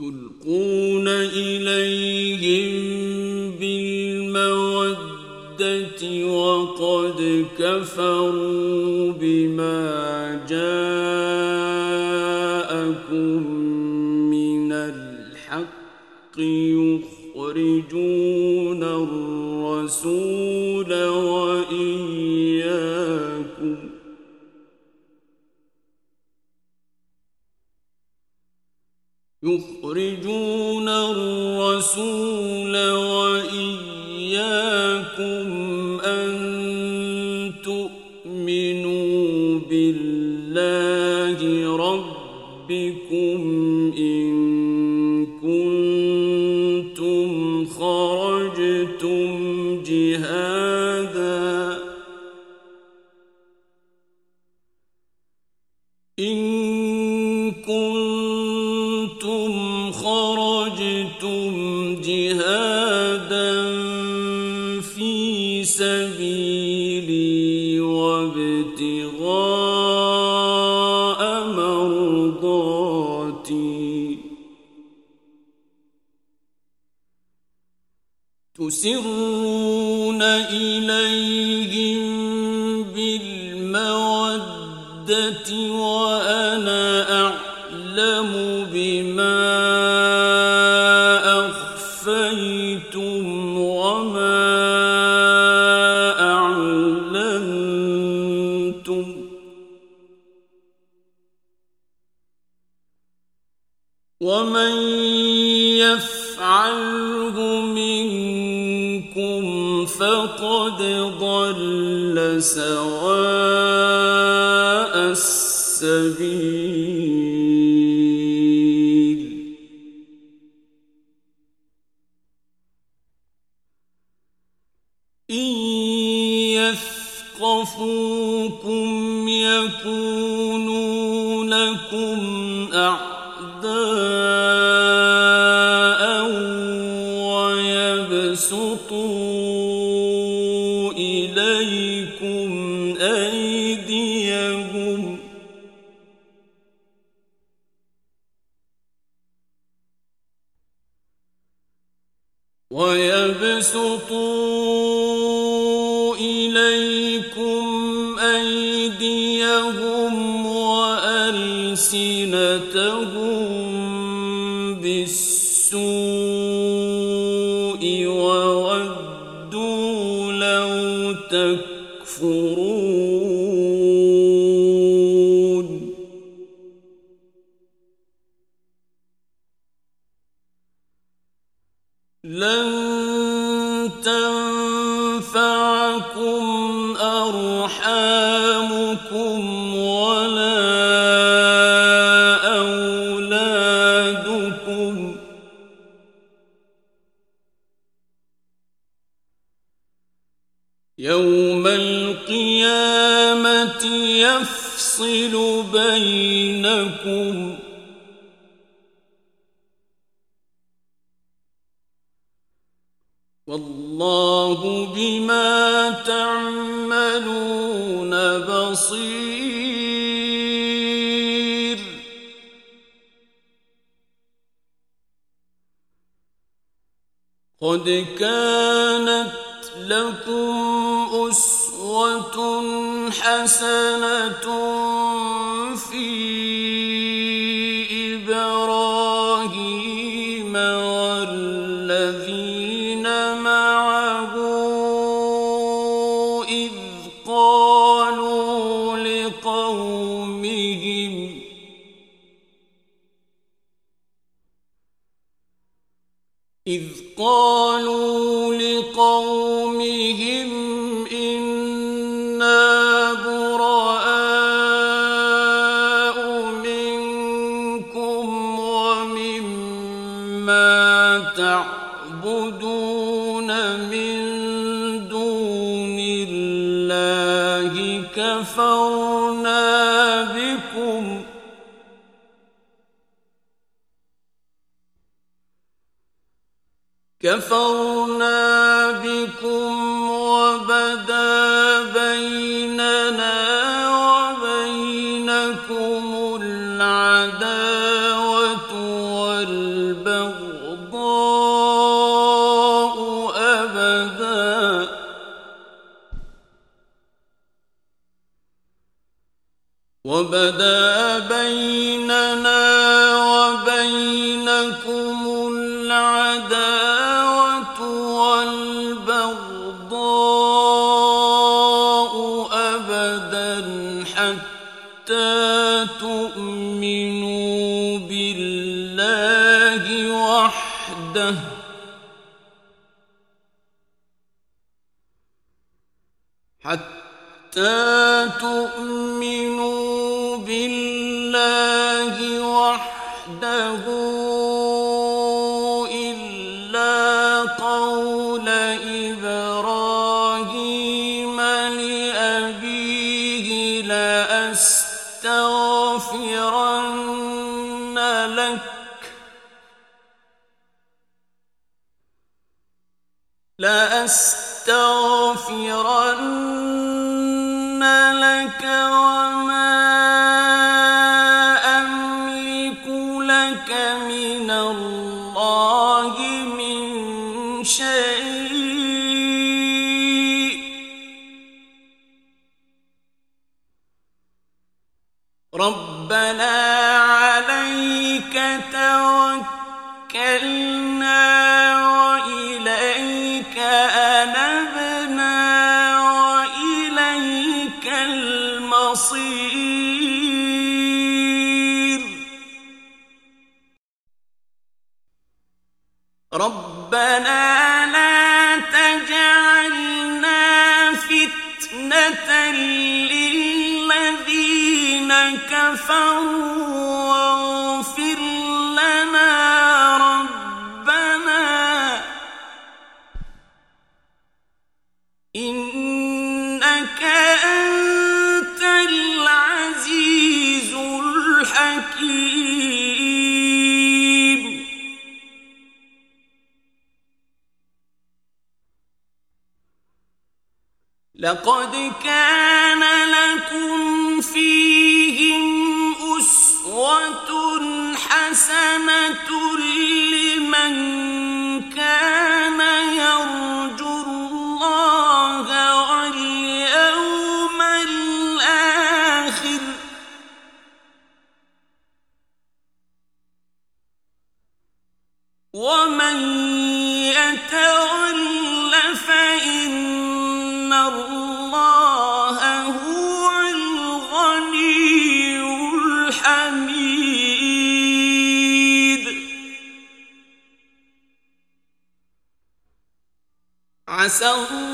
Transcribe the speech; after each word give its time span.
تلقون 0.00 1.08
إليهم 1.08 2.72
بالمودة 3.60 5.12
وقد 6.26 7.46
كفروا 7.58 9.12
بما 9.12 10.40
جاءكم 10.48 10.70
من 14.30 14.72
الحق 14.72 16.38
يخرجون 17.38 18.82
الرسول 18.82 20.49
يخرجون 29.90 30.88
الرسول 30.88 32.76
سبيلي 67.00 67.80
وابتغاء 67.80 69.20
مرضاتي. 71.56 72.90
ومن 104.20 104.76
يفعله 105.80 107.36
منكم 107.60 109.42
فقد 109.86 110.82
ضل 111.20 112.36
سواء 112.42 113.40
السبيل 115.10 116.39
ويبسطوا 138.30 139.29
تكفرون 172.59 173.38
والله 213.50 214.86
بما 214.94 215.90
تعملون 216.06 217.32
بصير. 218.38 219.80
قد 227.60 228.06
كانت 228.18 229.32
لكم 229.76 231.08
أسوة 231.28 232.36
حسنة 233.10 234.46
في 235.76 236.49
قالوا 257.20 258.54
لقومهم 258.54 260.50
إنا 261.12 263.12
براء 263.12 264.08
منكم 266.64 268.28
ومما 268.60 270.00
تعبدون 272.22 273.48
من 273.90 274.18
دون 275.08 275.96
الله 276.28 277.72
كفرنا 278.16 279.64
بكم 280.24 281.04
كفرنا 287.22 288.90
بكم 288.90 290.10
وبدا 290.10 291.82
بيننا 291.92 293.36
وبينكم 294.40 295.34
العداوة 296.42 297.52
والبغضاء 299.20 300.56
أبدا. 303.36 304.88
وبدا 310.04 311.18
بيننا 311.18 312.60
وبينكم 313.16 314.99
حتى 337.60 338.09
ربنا 385.54 386.96
عليك 387.02 388.60
توكلنا 390.12 390.38
وإليك 391.90 393.58
أنبنا 393.58 395.34
وإليك 396.00 397.86
المصير. 397.86 399.40
ربنا 406.32 407.69
كفروا 415.36 416.99
عسى 484.20 484.30
الله 484.30 484.69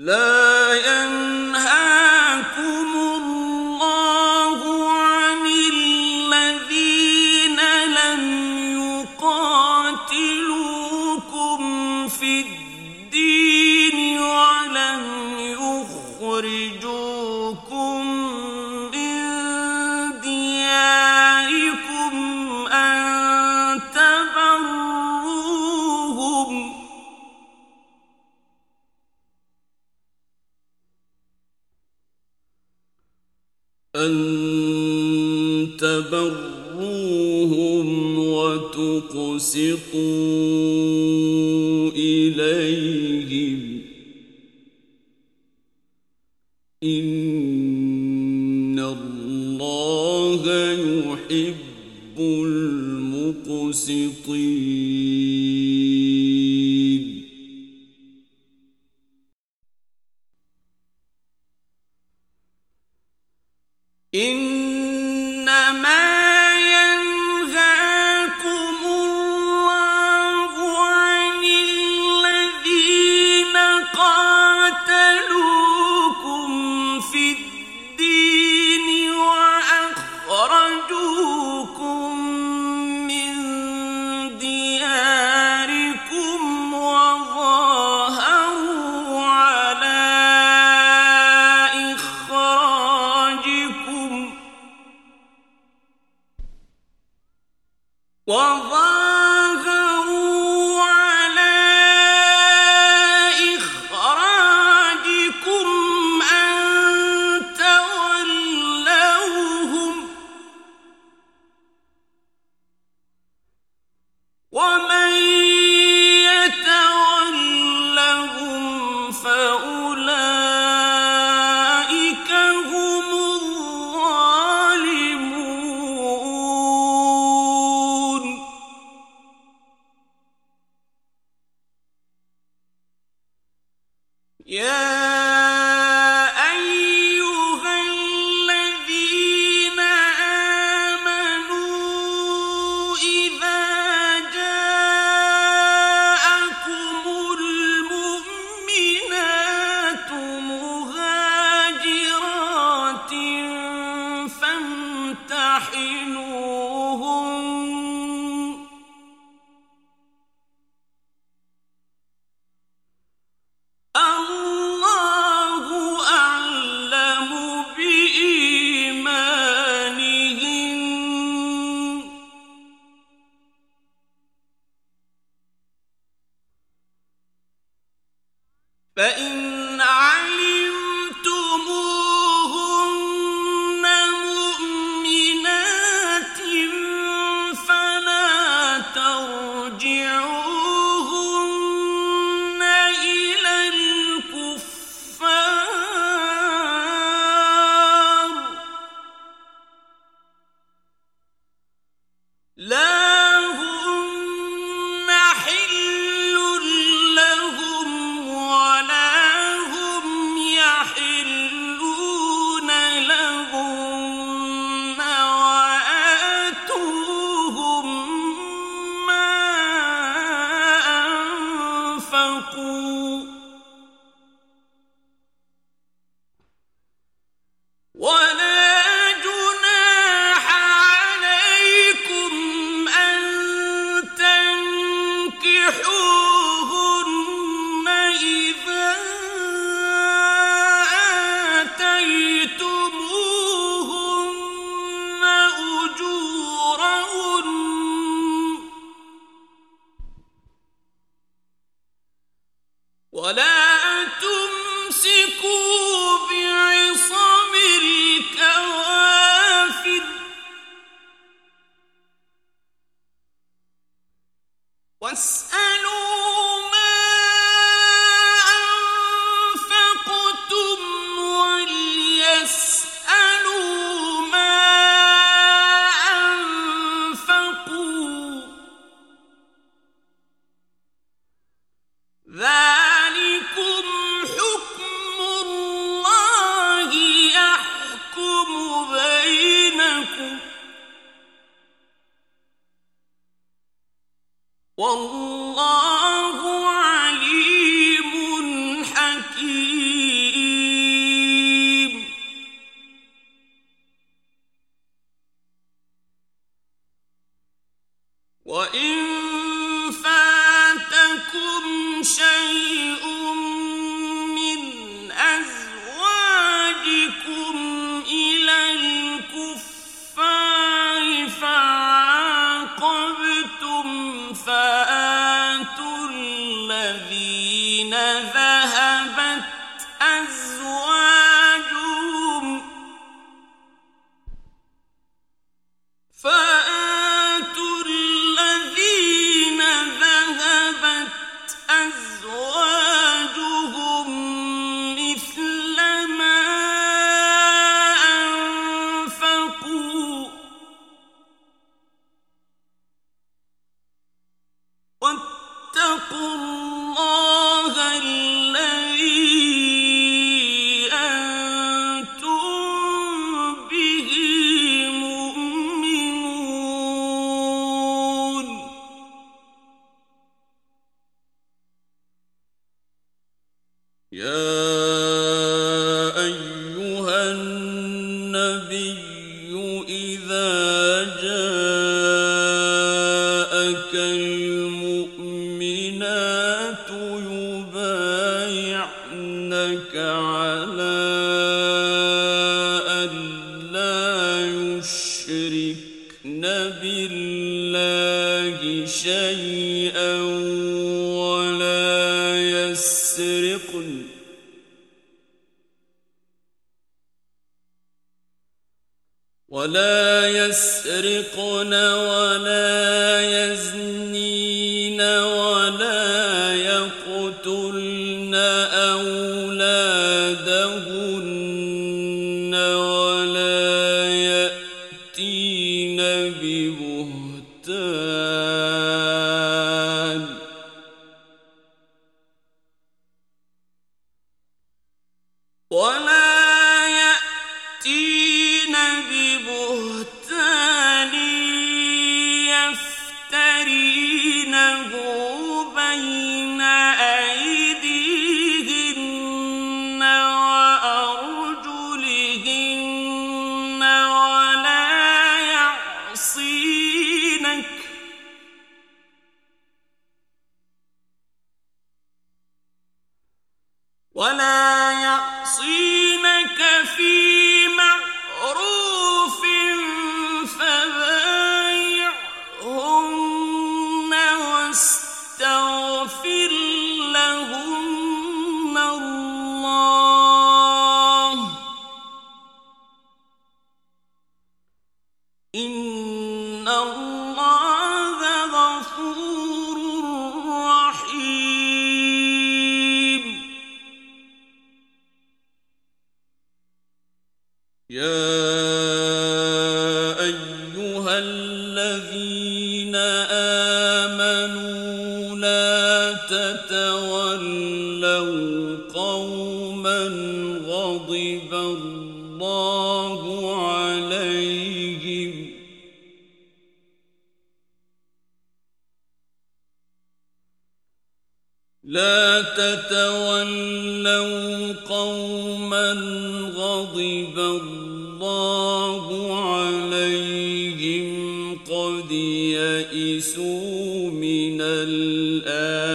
love 0.00 0.39
تبروهم 35.80 37.08
وتقسطوا 38.18 39.00
إليهم. 41.96 43.80
إن 46.82 48.78
الله 48.78 50.42
يحب 50.72 51.56
المقسطين. 52.18 53.90
فإن 179.00 179.59
الذين 294.80 295.29
المؤمنات 385.10 386.10
يبايعنك 388.50 388.84
على 389.96 391.00
أن 393.00 393.12
لا 393.72 394.10
يشركن 394.60 396.42
بالله 396.82 398.60
شيئا 398.86 400.14
ولا 401.20 401.90
يسرقن. 402.50 403.90
ولا 409.50 410.28
يسرقن 410.28 411.74
ولا 411.74 412.89
أولادهن 419.59 419.88
قوما 525.00 525.92
غضب 526.56 527.38
الله 527.38 529.04
عليهم 529.48 531.08
قد 531.64 532.12
يئسوا 532.12 534.10
من 534.10 534.60
الآخرة. 534.60 535.90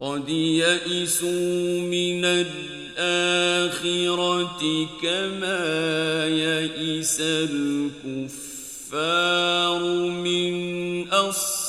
قد 0.00 0.28
يئسوا 0.28 1.80
من 1.80 2.24
الآخرة 2.24 2.58
كما 5.02 6.26
يئس 6.26 7.20
الكفار 7.20 8.58
من 10.08 11.08
أصحاب 11.08 11.68